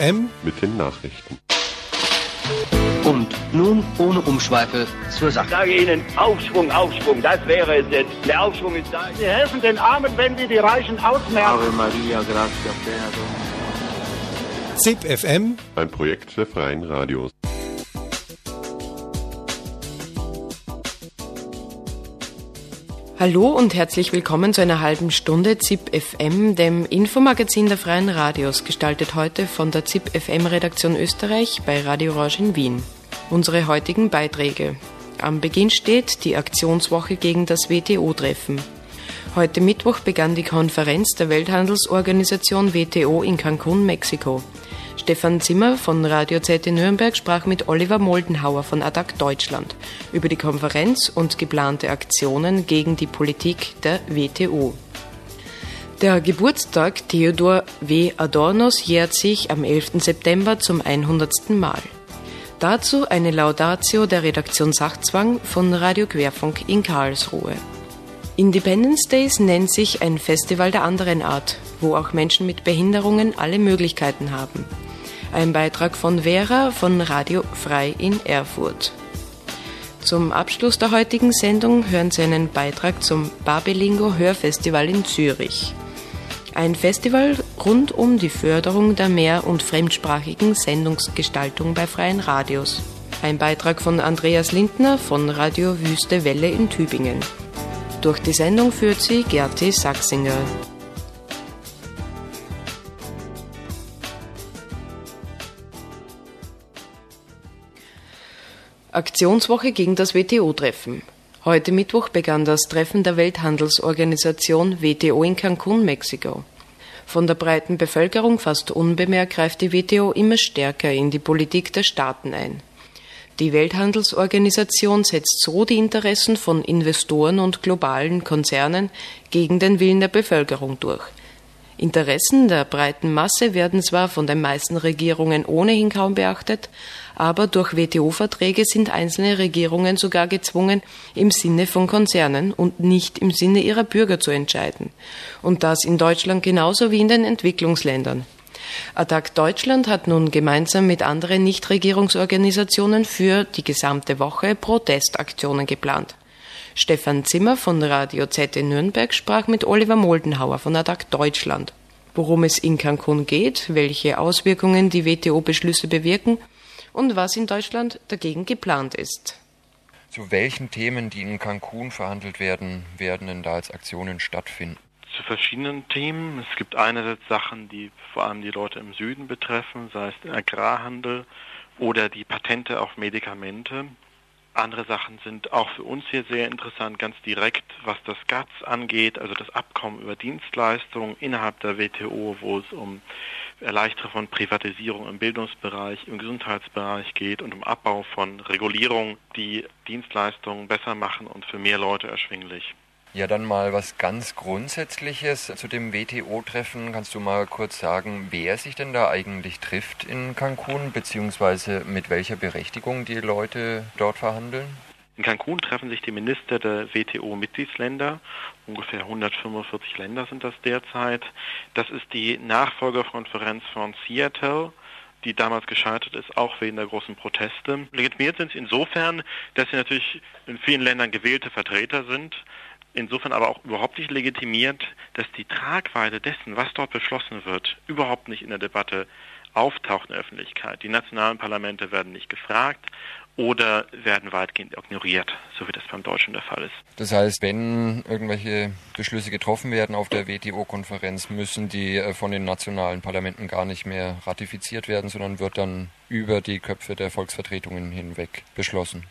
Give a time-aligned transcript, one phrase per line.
[0.00, 1.38] M mit den Nachrichten.
[3.02, 5.46] Und nun ohne Umschweife zur Sache.
[5.46, 8.12] Ich sage Ihnen, Aufschwung, Aufschwung, das wäre es jetzt.
[8.24, 9.08] Der Aufschwung ist da.
[9.18, 11.50] Wir helfen den Armen, wenn wir die Reichen ausmerken.
[11.50, 12.72] Ave Maria, gracia
[14.76, 17.32] ZIP FM, ein Projekt der Freien Radios.
[23.20, 28.62] Hallo und herzlich willkommen zu einer halben Stunde ZIP FM, dem Infomagazin der Freien Radios,
[28.62, 32.82] gestaltet heute von der ZIP FM Redaktion Österreich bei Radio Orange in Wien.
[33.28, 34.76] Unsere heutigen Beiträge.
[35.20, 38.60] Am Beginn steht die Aktionswoche gegen das WTO-Treffen.
[39.34, 44.44] Heute Mittwoch begann die Konferenz der Welthandelsorganisation WTO in Cancun, Mexiko.
[45.08, 49.74] Stefan Zimmer von Radio Z in Nürnberg sprach mit Oliver Moldenhauer von ADAC Deutschland
[50.12, 54.74] über die Konferenz und geplante Aktionen gegen die Politik der WTO.
[56.02, 58.12] Der Geburtstag Theodor W.
[58.18, 59.92] Adornos jährt sich am 11.
[59.94, 61.48] September zum 100.
[61.48, 61.80] Mal.
[62.58, 67.54] Dazu eine Laudatio der Redaktion Sachzwang von Radio Querfunk in Karlsruhe.
[68.36, 73.58] Independence Days nennt sich ein Festival der anderen Art, wo auch Menschen mit Behinderungen alle
[73.58, 74.66] Möglichkeiten haben.
[75.32, 78.92] Ein Beitrag von Vera von Radio Frei in Erfurt.
[80.00, 85.74] Zum Abschluss der heutigen Sendung hören Sie einen Beitrag zum Babelingo Hörfestival in Zürich.
[86.54, 92.80] Ein Festival rund um die Förderung der mehr- und fremdsprachigen Sendungsgestaltung bei freien Radios.
[93.20, 97.20] Ein Beitrag von Andreas Lindner von Radio Wüste Welle in Tübingen.
[98.00, 100.38] Durch die Sendung führt sie Gerti Sachsinger.
[108.98, 111.02] Aktionswoche gegen das WTO-Treffen.
[111.44, 116.42] Heute Mittwoch begann das Treffen der Welthandelsorganisation WTO in Cancun, Mexiko.
[117.06, 121.84] Von der breiten Bevölkerung fast unbemerkt greift die WTO immer stärker in die Politik der
[121.84, 122.60] Staaten ein.
[123.38, 128.90] Die Welthandelsorganisation setzt so die Interessen von Investoren und globalen Konzernen
[129.30, 131.04] gegen den Willen der Bevölkerung durch.
[131.76, 136.68] Interessen der breiten Masse werden zwar von den meisten Regierungen ohnehin kaum beachtet,
[137.18, 140.82] aber durch WTO-Verträge sind einzelne Regierungen sogar gezwungen,
[141.16, 144.90] im Sinne von Konzernen und nicht im Sinne ihrer Bürger zu entscheiden.
[145.42, 148.24] Und das in Deutschland genauso wie in den Entwicklungsländern.
[148.94, 156.14] Attac Deutschland hat nun gemeinsam mit anderen Nichtregierungsorganisationen für die gesamte Woche Protestaktionen geplant.
[156.76, 161.72] Stefan Zimmer von Radio Z in Nürnberg sprach mit Oliver Moldenhauer von Attac Deutschland.
[162.14, 166.38] Worum es in Cancun geht, welche Auswirkungen die WTO-Beschlüsse bewirken
[166.92, 169.40] und was in Deutschland dagegen geplant ist.
[170.10, 174.78] Zu welchen Themen, die in Cancun verhandelt werden, werden denn da als Aktionen stattfinden?
[175.16, 176.38] Zu verschiedenen Themen.
[176.38, 180.34] Es gibt einerseits Sachen, die vor allem die Leute im Süden betreffen, sei es der
[180.34, 181.26] Agrarhandel
[181.78, 183.86] oder die Patente auf Medikamente.
[184.54, 189.18] Andere Sachen sind auch für uns hier sehr interessant, ganz direkt, was das GATS angeht,
[189.18, 193.00] also das Abkommen über Dienstleistungen innerhalb der WTO, wo es um
[193.60, 200.68] Erleichterung von Privatisierung im Bildungsbereich, im Gesundheitsbereich geht und um Abbau von Regulierung, die Dienstleistungen
[200.68, 202.74] besser machen und für mehr Leute erschwinglich.
[203.14, 206.92] Ja, dann mal was ganz Grundsätzliches zu dem WTO-Treffen.
[206.92, 212.10] Kannst du mal kurz sagen, wer sich denn da eigentlich trifft in Cancun, beziehungsweise mit
[212.10, 214.66] welcher Berechtigung die Leute dort verhandeln?
[215.16, 218.20] In Cancun treffen sich die Minister der WTO-Mitgliedsländer.
[218.66, 221.24] Ungefähr 145 Länder sind das derzeit.
[221.74, 224.72] Das ist die Nachfolgerkonferenz von Seattle
[225.24, 227.88] die damals gescheitert ist, auch wegen der großen Proteste.
[227.92, 229.22] Legitimiert sind sie insofern,
[229.54, 232.36] dass sie natürlich in vielen Ländern gewählte Vertreter sind,
[232.98, 238.28] insofern aber auch überhaupt nicht legitimiert, dass die Tragweite dessen, was dort beschlossen wird, überhaupt
[238.28, 239.06] nicht in der Debatte
[239.54, 240.82] auftaucht in der Öffentlichkeit.
[240.82, 242.86] Die nationalen Parlamente werden nicht gefragt
[243.36, 246.74] oder werden weitgehend ignoriert, so wie das beim Deutschen der Fall ist.
[246.96, 252.44] Das heißt, wenn irgendwelche Beschlüsse getroffen werden auf der WTO-Konferenz, müssen die äh, von den
[252.44, 257.92] nationalen Parlamenten gar nicht mehr ratifiziert werden, sondern wird dann über die Köpfe der Volksvertretungen
[257.92, 259.04] hinweg beschlossen.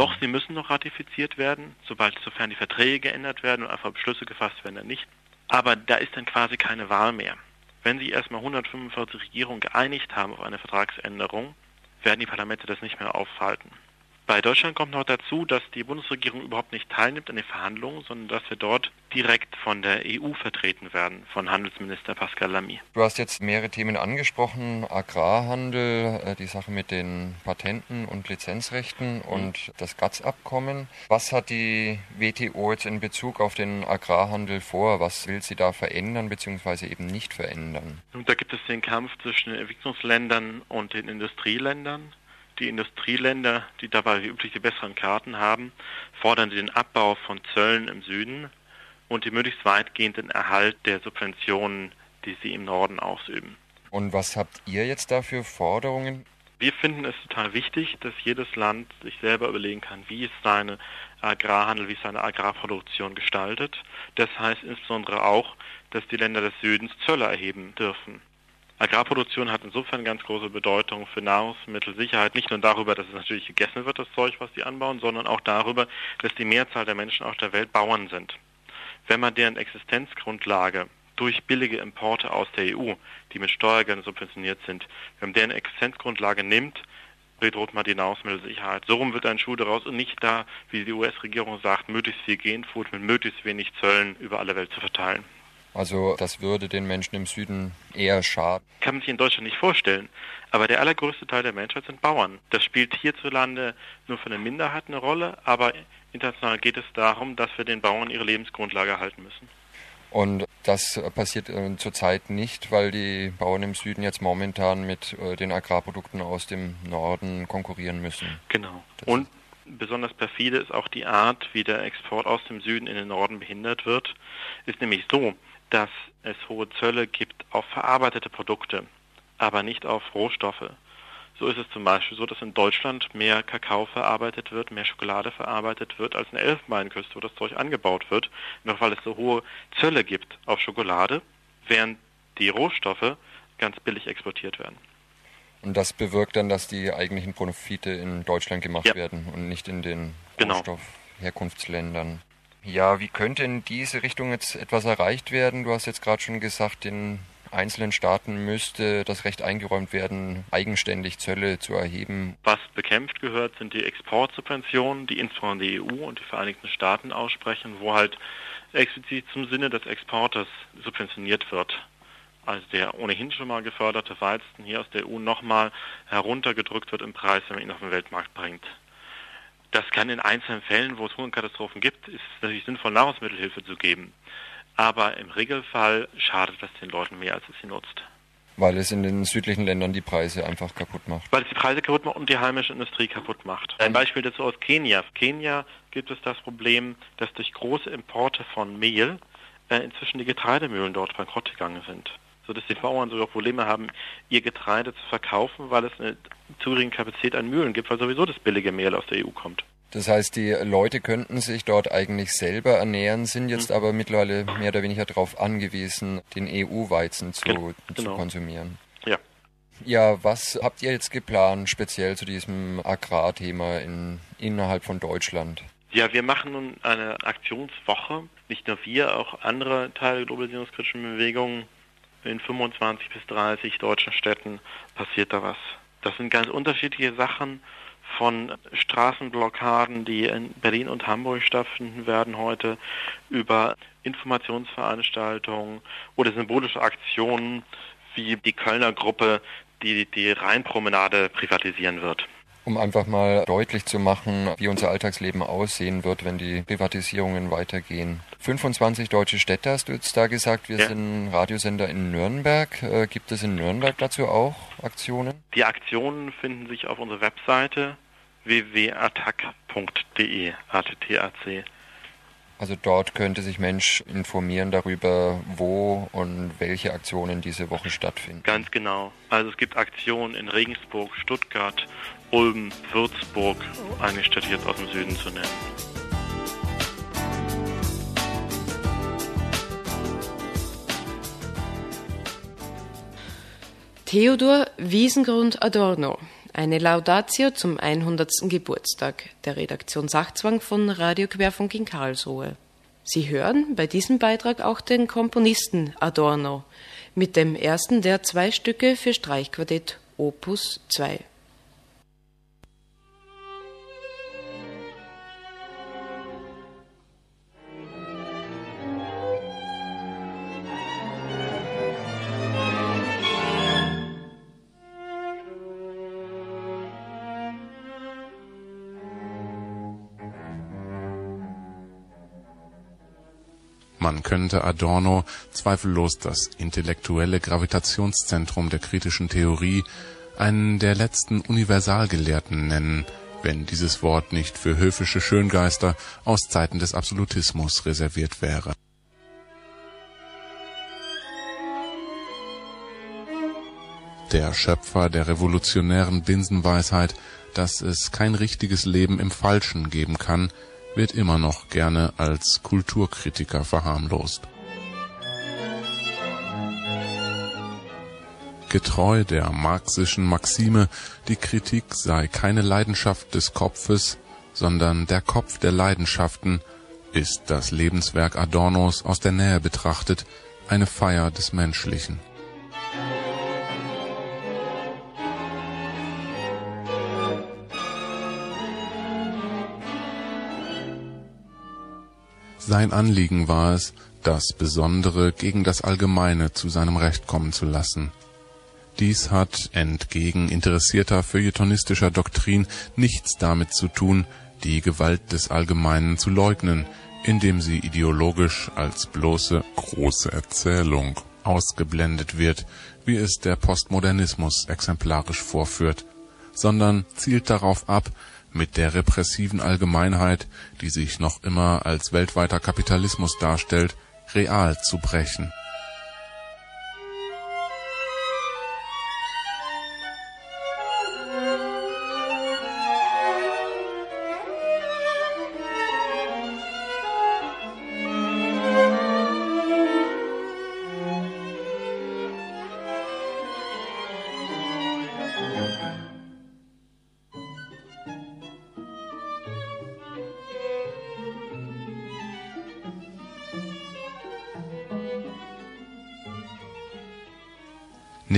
[0.00, 4.24] Doch, sie müssen noch ratifiziert werden, sobald, sofern die Verträge geändert werden und einfach Beschlüsse
[4.24, 5.06] gefasst werden, dann nicht.
[5.48, 7.36] Aber da ist dann quasi keine Wahl mehr.
[7.82, 11.54] Wenn sich erstmal 145 Regierungen geeinigt haben auf eine Vertragsänderung,
[12.02, 13.70] werden die Parlamente das nicht mehr aufhalten.
[14.30, 18.28] Bei Deutschland kommt noch dazu, dass die Bundesregierung überhaupt nicht teilnimmt an den Verhandlungen, sondern
[18.28, 22.80] dass wir dort direkt von der EU vertreten werden, von Handelsminister Pascal Lamy.
[22.94, 29.16] Du hast jetzt mehrere Themen angesprochen, Agrarhandel, äh, die Sache mit den Patenten und Lizenzrechten
[29.16, 29.22] mhm.
[29.22, 30.86] und das GATS-Abkommen.
[31.08, 35.00] Was hat die WTO jetzt in Bezug auf den Agrarhandel vor?
[35.00, 36.86] Was will sie da verändern bzw.
[36.86, 38.00] eben nicht verändern?
[38.12, 42.12] Nun, da gibt es den Kampf zwischen den Entwicklungsländern und den Industrieländern.
[42.60, 45.72] Die Industrieländer, die dabei wie üblich die besseren Karten haben,
[46.20, 48.50] fordern den Abbau von Zöllen im Süden
[49.08, 51.92] und die möglichst weitgehenden Erhalt der Subventionen,
[52.26, 53.56] die sie im Norden ausüben.
[53.90, 56.26] Und was habt ihr jetzt da für Forderungen?
[56.58, 60.78] Wir finden es total wichtig, dass jedes Land sich selber überlegen kann, wie es seine
[61.22, 63.82] Agrarhandel, wie es seine Agrarproduktion gestaltet.
[64.16, 65.56] Das heißt insbesondere auch,
[65.90, 68.20] dass die Länder des Südens Zölle erheben dürfen.
[68.80, 73.84] Agrarproduktion hat insofern ganz große Bedeutung für Nahrungsmittelsicherheit, nicht nur darüber, dass es natürlich gegessen
[73.84, 75.86] wird, das Zeug, was die anbauen, sondern auch darüber,
[76.20, 78.34] dass die Mehrzahl der Menschen auf der Welt Bauern sind.
[79.06, 80.86] Wenn man deren Existenzgrundlage
[81.16, 82.94] durch billige Importe aus der EU,
[83.34, 84.88] die mit Steuergeldern subventioniert sind,
[85.18, 86.82] wenn man deren Existenzgrundlage nimmt,
[87.38, 88.84] bedroht man die Nahrungsmittelsicherheit.
[88.86, 92.38] So rum wird ein Schuh daraus und nicht da, wie die US-Regierung sagt, möglichst viel
[92.38, 95.22] Genfood mit möglichst wenig Zöllen über alle Welt zu verteilen.
[95.74, 98.64] Also das würde den Menschen im Süden eher schaden.
[98.80, 100.08] Kann man sich in Deutschland nicht vorstellen.
[100.50, 102.38] Aber der allergrößte Teil der Menschheit sind Bauern.
[102.50, 103.74] Das spielt hierzulande
[104.08, 105.72] nur für eine Minderheit eine Rolle, aber
[106.12, 109.48] international geht es darum, dass wir den Bauern ihre Lebensgrundlage erhalten müssen.
[110.10, 115.36] Und das passiert äh, zurzeit nicht, weil die Bauern im Süden jetzt momentan mit äh,
[115.36, 118.26] den Agrarprodukten aus dem Norden konkurrieren müssen.
[118.48, 118.82] Genau.
[118.98, 119.28] Das Und
[119.66, 123.38] besonders perfide ist auch die Art, wie der Export aus dem Süden in den Norden
[123.38, 124.14] behindert wird.
[124.66, 125.34] Ist nämlich so,
[125.70, 125.90] dass
[126.22, 128.86] es hohe Zölle gibt auf verarbeitete Produkte,
[129.38, 130.70] aber nicht auf Rohstoffe.
[131.38, 135.30] So ist es zum Beispiel so, dass in Deutschland mehr Kakao verarbeitet wird, mehr Schokolade
[135.30, 138.30] verarbeitet wird als in der Elfenbeinküste, wo das Zeug angebaut wird,
[138.64, 139.42] nur weil es so hohe
[139.80, 141.22] Zölle gibt auf Schokolade,
[141.66, 141.98] während
[142.38, 143.16] die Rohstoffe
[143.56, 144.76] ganz billig exportiert werden.
[145.62, 148.94] Und das bewirkt dann, dass die eigentlichen Profite in Deutschland gemacht ja.
[148.94, 150.56] werden und nicht in den genau.
[150.56, 152.20] Rohstoffherkunftsländern.
[152.62, 155.64] Ja, wie könnte in diese Richtung jetzt etwas erreicht werden?
[155.64, 157.20] Du hast jetzt gerade schon gesagt, den
[157.50, 162.36] einzelnen Staaten müsste das Recht eingeräumt werden, eigenständig Zölle zu erheben.
[162.44, 167.76] Was bekämpft gehört, sind die Exportsubventionen, die insbesondere die EU und die Vereinigten Staaten aussprechen,
[167.80, 168.16] wo halt
[168.72, 170.46] explizit zum Sinne des Exportes
[170.84, 171.72] subventioniert wird.
[172.46, 175.72] Also der ohnehin schon mal geförderte Weizen hier aus der EU nochmal
[176.06, 178.64] heruntergedrückt wird im Preis, wenn man ihn auf den Weltmarkt bringt.
[179.70, 184.12] Das kann in einzelnen Fällen, wo es Hungerkatastrophen gibt, ist natürlich sinnvoll, Nahrungsmittelhilfe zu geben.
[184.76, 188.02] Aber im Regelfall schadet das den Leuten mehr, als es sie nutzt.
[188.56, 191.30] Weil es in den südlichen Ländern die Preise einfach kaputt macht.
[191.32, 193.74] Weil es die Preise kaputt macht und die heimische Industrie kaputt macht.
[193.78, 195.04] Ein Beispiel dazu aus Kenia.
[195.14, 199.18] Kenia gibt es das Problem, dass durch große Importe von Mehl
[199.68, 202.10] äh, inzwischen die Getreidemühlen dort bankrott gegangen sind
[202.50, 203.86] sodass die Bauern sogar Probleme haben,
[204.28, 206.16] ihr Getreide zu verkaufen, weil es eine
[206.58, 209.62] zu geringe Kapazität an Mühlen gibt, weil sowieso das billige Mehl aus der EU kommt.
[209.92, 213.76] Das heißt, die Leute könnten sich dort eigentlich selber ernähren, sind jetzt mhm.
[213.76, 217.72] aber mittlerweile mehr oder weniger darauf angewiesen, den EU-Weizen zu, genau.
[217.94, 218.78] zu konsumieren.
[219.06, 219.18] Ja.
[219.84, 225.62] Ja, was habt ihr jetzt geplant, speziell zu diesem Agrarthema in, innerhalb von Deutschland?
[225.92, 228.24] Ja, wir machen nun eine Aktionswoche.
[228.48, 231.64] Nicht nur wir, auch andere Teile der globalisierungskritischen Bewegung
[232.24, 234.60] in 25 bis 30 deutschen Städten
[234.94, 235.56] passiert da was.
[236.02, 237.62] Das sind ganz unterschiedliche Sachen
[238.18, 242.76] von Straßenblockaden, die in Berlin und Hamburg stattfinden werden heute,
[243.28, 245.80] über Informationsveranstaltungen
[246.16, 247.62] oder symbolische Aktionen
[248.14, 249.40] wie die Kölner Gruppe,
[249.82, 252.26] die die Rheinpromenade privatisieren wird
[252.70, 258.20] um einfach mal deutlich zu machen, wie unser Alltagsleben aussehen wird, wenn die Privatisierungen weitergehen.
[258.38, 260.68] 25 deutsche Städte hast du jetzt da gesagt.
[260.68, 260.86] Wir ja.
[260.86, 262.80] sind Radiosender in Nürnberg.
[262.82, 265.34] Äh, gibt es in Nürnberg dazu auch Aktionen?
[265.54, 267.96] Die Aktionen finden sich auf unserer Webseite
[268.44, 271.64] www.attac.de, ATTAC.
[272.60, 278.42] Also dort könnte sich Mensch informieren darüber, wo und welche Aktionen diese Woche stattfinden.
[278.42, 279.12] Ganz genau.
[279.30, 281.86] Also es gibt Aktionen in Regensburg, Stuttgart,
[282.32, 283.56] Ulm, Würzburg,
[284.00, 285.46] eine Stadt jetzt aus dem Süden zu nennen.
[294.06, 296.18] Theodor Wiesengrund Adorno.
[296.52, 298.30] Eine Laudatio zum 100.
[298.42, 302.56] Geburtstag der Redaktion Sachzwang von Radio Querfunk in Karlsruhe.
[303.04, 306.64] Sie hören bei diesem Beitrag auch den Komponisten Adorno
[307.14, 311.20] mit dem ersten der zwei Stücke für Streichquartett Opus 2.
[334.10, 339.84] Man könnte Adorno zweifellos das intellektuelle Gravitationszentrum der kritischen Theorie,
[340.36, 343.06] einen der letzten Universalgelehrten nennen,
[343.44, 348.72] wenn dieses Wort nicht für höfische Schöngeister aus Zeiten des Absolutismus reserviert wäre.
[354.32, 357.14] Der Schöpfer der revolutionären Binsenweisheit,
[357.54, 360.50] dass es kein richtiges Leben im Falschen geben kann,
[360.94, 364.42] wird immer noch gerne als Kulturkritiker verharmlost.
[368.68, 370.88] Getreu der marxischen Maxime,
[371.26, 374.18] die Kritik sei keine Leidenschaft des Kopfes,
[374.52, 376.60] sondern der Kopf der Leidenschaften,
[377.12, 380.24] ist das Lebenswerk Adornos aus der Nähe betrachtet
[380.68, 382.20] eine Feier des Menschlichen.
[392.70, 398.12] Sein Anliegen war es, das Besondere gegen das Allgemeine zu seinem Recht kommen zu lassen.
[399.00, 404.24] Dies hat entgegen interessierter feuilletonistischer Doktrin nichts damit zu tun,
[404.62, 406.86] die Gewalt des Allgemeinen zu leugnen,
[407.24, 412.66] indem sie ideologisch als bloße große Erzählung ausgeblendet wird,
[413.04, 416.04] wie es der Postmodernismus exemplarisch vorführt,
[416.52, 418.12] sondern zielt darauf ab,
[418.52, 420.46] mit der repressiven Allgemeinheit,
[420.80, 423.96] die sich noch immer als weltweiter Kapitalismus darstellt,
[424.34, 425.52] real zu brechen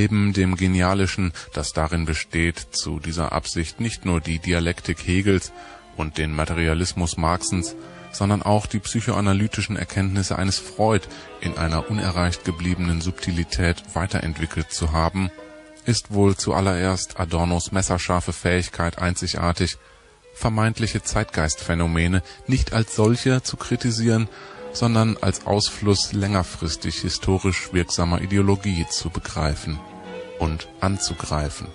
[0.03, 5.53] Neben dem Genialischen, das darin besteht, zu dieser Absicht nicht nur die Dialektik Hegels
[5.97, 7.77] und den Materialismus Marxens,
[8.11, 11.07] sondern auch die psychoanalytischen Erkenntnisse eines Freud
[11.41, 15.31] in einer unerreicht gebliebenen Subtilität weiterentwickelt zu haben,
[15.87, 19.79] ist wohl zuallererst Adornos messerscharfe Fähigkeit einzigartig,
[20.35, 24.29] vermeintliche Zeitgeistphänomene nicht als solche zu kritisieren,
[24.73, 29.79] sondern als Ausfluss längerfristig historisch wirksamer Ideologie zu begreifen
[30.43, 31.69] und anzugreifen.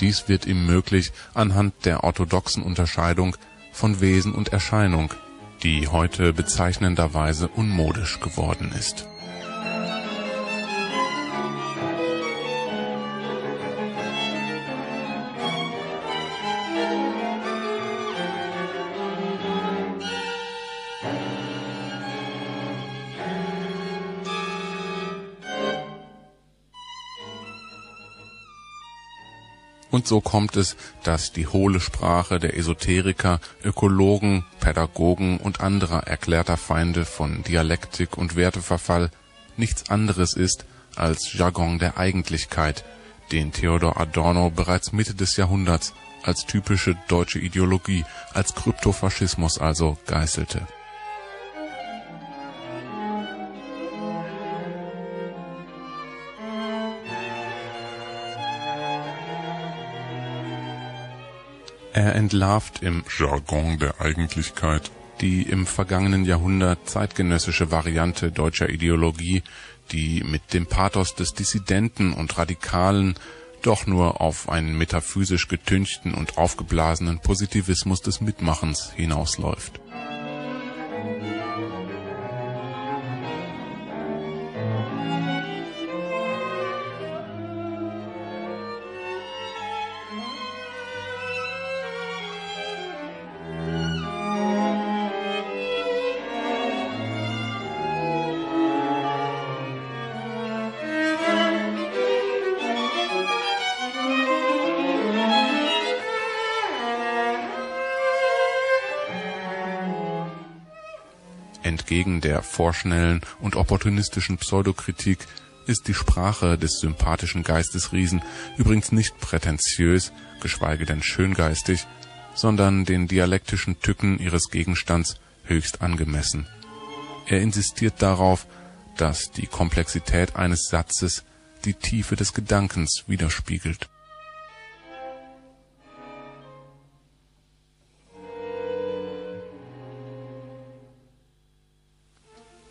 [0.00, 3.36] Dies wird ihm möglich anhand der orthodoxen Unterscheidung
[3.72, 5.12] von Wesen und Erscheinung,
[5.62, 9.06] die heute bezeichnenderweise unmodisch geworden ist
[29.92, 36.56] Und so kommt es, dass die hohle Sprache der Esoteriker, Ökologen, Pädagogen und anderer erklärter
[36.56, 39.10] Feinde von Dialektik und Werteverfall
[39.58, 40.64] nichts anderes ist
[40.96, 42.84] als Jargon der Eigentlichkeit,
[43.32, 50.66] den Theodor Adorno bereits Mitte des Jahrhunderts als typische deutsche Ideologie, als Kryptofaschismus also geißelte
[62.02, 64.90] Er entlarvt im Jargon der Eigentlichkeit.
[65.20, 69.44] die im vergangenen Jahrhundert zeitgenössische Variante deutscher Ideologie,
[69.92, 73.14] die mit dem Pathos des Dissidenten und Radikalen
[73.62, 79.81] doch nur auf einen metaphysisch getünchten und aufgeblasenen Positivismus des Mitmachens hinausläuft
[111.62, 115.18] Entgegen der vorschnellen und opportunistischen Pseudokritik
[115.66, 118.22] ist die Sprache des sympathischen Geistesriesen
[118.56, 121.86] übrigens nicht prätentiös, geschweige denn schöngeistig,
[122.34, 126.46] sondern den dialektischen Tücken ihres Gegenstands höchst angemessen.
[127.26, 128.46] Er insistiert darauf,
[128.96, 131.24] dass die Komplexität eines Satzes
[131.64, 133.88] die Tiefe des Gedankens widerspiegelt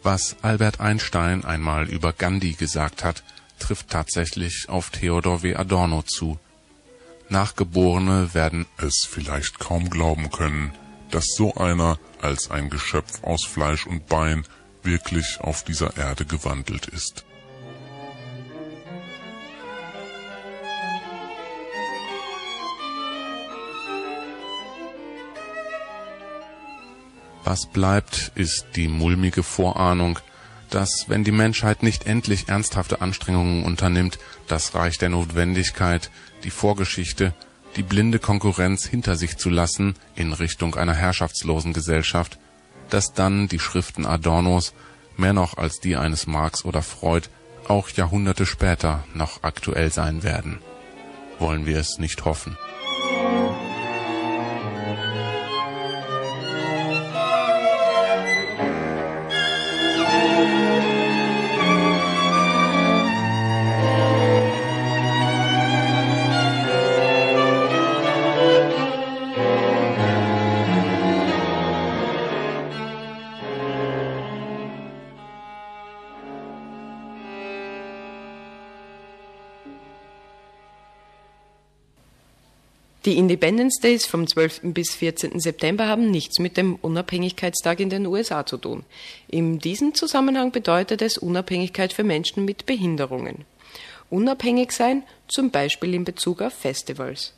[0.04, 3.24] Was Albert Einstein einmal über Gandhi gesagt hat,
[3.60, 5.56] trifft tatsächlich auf Theodor W.
[5.56, 6.40] Adorno zu.
[7.30, 10.74] Nachgeborene werden es vielleicht kaum glauben können,
[11.12, 14.46] dass so einer als ein Geschöpf aus Fleisch und Bein
[14.84, 17.24] wirklich auf dieser Erde gewandelt ist.
[27.44, 30.20] Was bleibt, ist die mulmige Vorahnung,
[30.70, 36.10] dass, wenn die Menschheit nicht endlich ernsthafte Anstrengungen unternimmt, das Reich der Notwendigkeit,
[36.44, 37.34] die Vorgeschichte,
[37.76, 42.38] die blinde Konkurrenz hinter sich zu lassen in Richtung einer herrschaftslosen Gesellschaft,
[42.90, 44.74] dass dann die Schriften Adornos,
[45.18, 47.28] mehr noch als die eines Marx oder Freud,
[47.68, 50.60] auch Jahrhunderte später noch aktuell sein werden.
[51.40, 52.58] Wollen wir es nicht hoffen.
[83.04, 84.74] Die Independence Days vom 12.
[84.76, 85.40] bis 14.
[85.40, 88.84] September haben nichts mit dem Unabhängigkeitstag in den USA zu tun.
[89.28, 93.46] In diesem Zusammenhang bedeutet es Unabhängigkeit für Menschen mit Behinderungen.
[94.12, 97.34] Unabhängig sein, zum Beispiel in Bezug auf Festivals.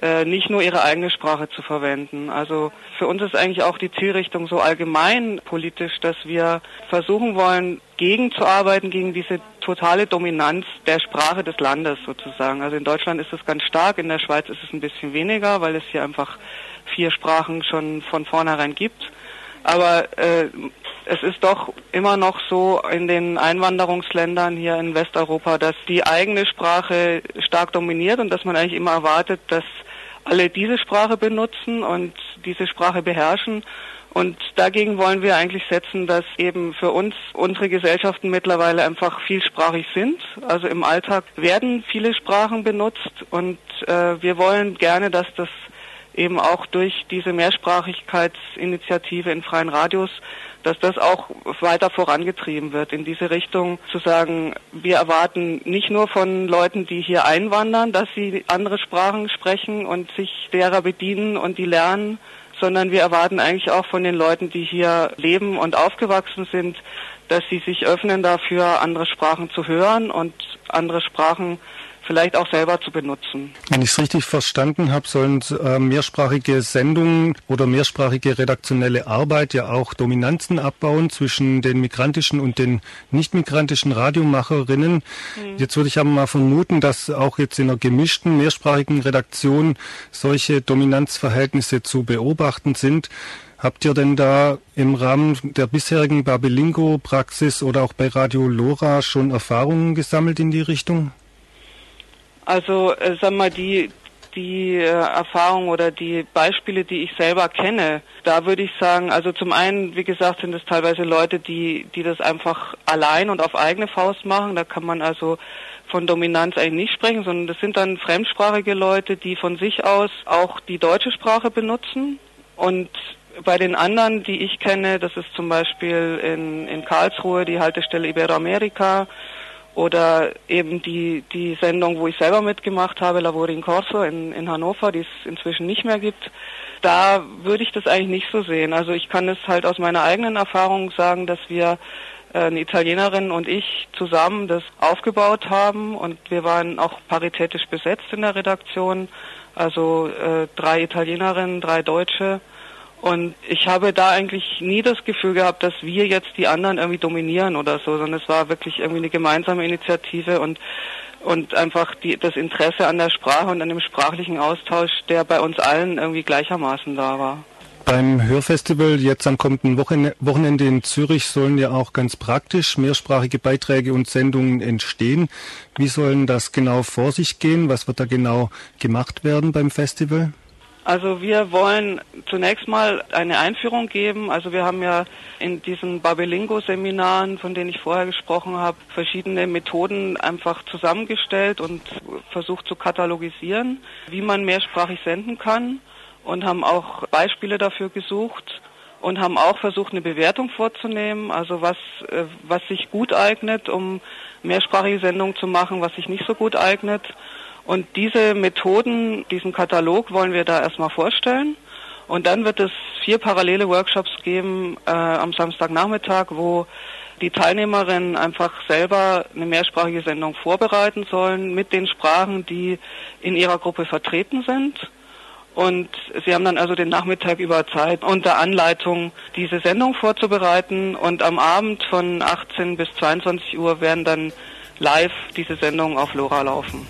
[0.00, 2.30] äh, nicht nur ihre eigene Sprache zu verwenden.
[2.30, 7.80] Also für uns ist eigentlich auch die Zielrichtung so allgemein politisch, dass wir versuchen wollen,
[7.96, 12.62] gegenzuarbeiten gegen diese totale Dominanz der Sprache des Landes sozusagen.
[12.62, 15.60] Also in Deutschland ist es ganz stark, in der Schweiz ist es ein bisschen weniger,
[15.60, 16.38] weil es hier einfach
[16.94, 19.10] vier Sprachen schon von vornherein gibt.
[19.64, 20.48] Aber äh,
[21.06, 26.46] es ist doch immer noch so in den Einwanderungsländern hier in Westeuropa, dass die eigene
[26.46, 29.64] Sprache stark dominiert und dass man eigentlich immer erwartet, dass
[30.28, 32.12] alle diese Sprache benutzen und
[32.44, 33.62] diese Sprache beherrschen.
[34.14, 39.86] Und dagegen wollen wir eigentlich setzen, dass eben für uns unsere Gesellschaften mittlerweile einfach vielsprachig
[39.94, 40.20] sind.
[40.46, 45.48] Also im Alltag werden viele Sprachen benutzt und äh, wir wollen gerne, dass das
[46.18, 50.10] eben auch durch diese Mehrsprachigkeitsinitiative in freien Radios
[50.62, 56.08] dass das auch weiter vorangetrieben wird, in diese Richtung zu sagen, wir erwarten nicht nur
[56.08, 61.58] von Leuten, die hier einwandern, dass sie andere Sprachen sprechen und sich derer bedienen und
[61.58, 62.18] die lernen,
[62.60, 66.76] sondern wir erwarten eigentlich auch von den Leuten, die hier leben und aufgewachsen sind,
[67.28, 70.34] dass sie sich öffnen dafür, andere Sprachen zu hören und
[70.68, 71.58] andere Sprachen
[72.08, 73.52] vielleicht auch selber zu benutzen.
[73.68, 79.68] Wenn ich es richtig verstanden habe, sollen äh, mehrsprachige Sendungen oder mehrsprachige redaktionelle Arbeit ja
[79.68, 84.94] auch Dominanzen abbauen zwischen den migrantischen und den nicht migrantischen Radiomacherinnen.
[84.94, 85.02] Mhm.
[85.58, 89.76] Jetzt würde ich aber mal vermuten, dass auch jetzt in einer gemischten mehrsprachigen Redaktion
[90.10, 93.10] solche Dominanzverhältnisse zu beobachten sind.
[93.58, 99.30] Habt ihr denn da im Rahmen der bisherigen Babelingo-Praxis oder auch bei Radio Lora schon
[99.30, 101.12] Erfahrungen gesammelt in die Richtung?
[102.48, 103.90] Also äh, sag mal, die,
[104.34, 109.32] die äh, Erfahrung oder die Beispiele, die ich selber kenne, da würde ich sagen, also
[109.32, 113.54] zum einen, wie gesagt, sind es teilweise Leute, die, die das einfach allein und auf
[113.54, 114.56] eigene Faust machen.
[114.56, 115.36] Da kann man also
[115.88, 120.10] von Dominanz eigentlich nicht sprechen, sondern das sind dann fremdsprachige Leute, die von sich aus
[120.24, 122.18] auch die deutsche Sprache benutzen.
[122.56, 122.88] Und
[123.44, 128.08] bei den anderen, die ich kenne, das ist zum Beispiel in, in Karlsruhe die Haltestelle
[128.08, 129.06] Iberoamerika,
[129.74, 134.50] oder eben die, die Sendung, wo ich selber mitgemacht habe, Lavori in Corso in, in
[134.50, 136.30] Hannover, die es inzwischen nicht mehr gibt.
[136.82, 138.72] Da würde ich das eigentlich nicht so sehen.
[138.72, 141.78] Also ich kann es halt aus meiner eigenen Erfahrung sagen, dass wir
[142.32, 148.06] äh, eine Italienerin und ich zusammen das aufgebaut haben und wir waren auch paritätisch besetzt
[148.12, 149.08] in der Redaktion.
[149.54, 152.40] Also äh, drei Italienerinnen, drei Deutsche
[153.00, 156.98] und ich habe da eigentlich nie das Gefühl gehabt, dass wir jetzt die anderen irgendwie
[156.98, 160.58] dominieren oder so, sondern es war wirklich irgendwie eine gemeinsame Initiative und
[161.20, 165.40] und einfach die, das Interesse an der Sprache und an dem sprachlichen Austausch, der bei
[165.40, 167.44] uns allen irgendwie gleichermaßen da war.
[167.84, 173.94] Beim Hörfestival jetzt am kommenden Wochenende in Zürich sollen ja auch ganz praktisch mehrsprachige Beiträge
[173.94, 175.28] und Sendungen entstehen.
[175.76, 177.70] Wie sollen das genau vor sich gehen?
[177.70, 180.32] Was wird da genau gemacht werden beim Festival?
[180.88, 184.30] Also wir wollen zunächst mal eine Einführung geben.
[184.30, 185.04] Also wir haben ja
[185.38, 191.82] in diesen Babelingo-Seminaren, von denen ich vorher gesprochen habe, verschiedene Methoden einfach zusammengestellt und
[192.30, 195.80] versucht zu katalogisieren, wie man mehrsprachig senden kann
[196.24, 198.62] und haben auch Beispiele dafür gesucht
[199.02, 201.76] und haben auch versucht, eine Bewertung vorzunehmen, also was,
[202.10, 204.00] äh, was sich gut eignet, um
[204.42, 207.02] mehrsprachige Sendungen zu machen, was sich nicht so gut eignet
[207.68, 211.54] und diese Methoden, diesen Katalog wollen wir da erstmal vorstellen.
[212.06, 212.70] Und dann wird es
[213.04, 216.66] vier parallele Workshops geben äh, am Samstagnachmittag, wo
[217.20, 222.78] die Teilnehmerinnen einfach selber eine mehrsprachige Sendung vorbereiten sollen mit den Sprachen, die
[223.20, 224.90] in ihrer Gruppe vertreten sind.
[225.54, 225.90] Und
[226.24, 230.94] sie haben dann also den Nachmittag über Zeit unter Anleitung diese Sendung vorzubereiten.
[230.94, 234.32] Und am Abend von 18 bis 22 Uhr werden dann
[234.78, 236.86] live diese Sendungen auf LoRa laufen.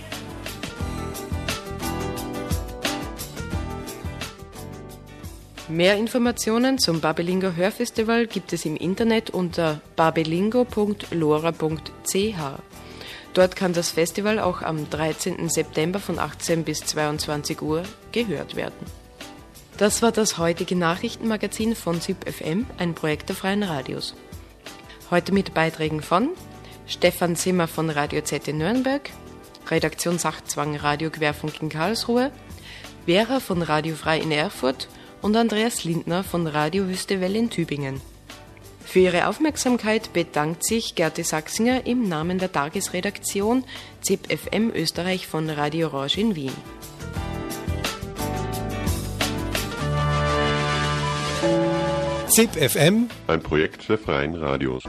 [5.68, 12.14] Mehr Informationen zum Babelingo Hörfestival gibt es im Internet unter babelingo.lora.ch.
[13.34, 15.50] Dort kann das Festival auch am 13.
[15.50, 18.86] September von 18 bis 22 Uhr gehört werden.
[19.76, 22.24] Das war das heutige Nachrichtenmagazin von ZIP
[22.78, 24.14] ein Projekt der Freien Radios.
[25.10, 26.30] Heute mit Beiträgen von
[26.86, 29.10] Stefan Zimmer von Radio Z in Nürnberg,
[29.68, 32.32] Redaktion Sachzwang Radio Querfunk in Karlsruhe,
[33.04, 34.88] Vera von Radio Frei in Erfurt
[35.22, 38.00] und Andreas Lindner von Radio Wüstewelle in Tübingen.
[38.84, 43.64] Für Ihre Aufmerksamkeit bedankt sich Gerti Sachsinger im Namen der Tagesredaktion
[44.00, 46.52] ZIP-FM Österreich von Radio Orange in Wien.
[52.28, 54.84] ZIP-FM, ein Projekt der Freien Radios.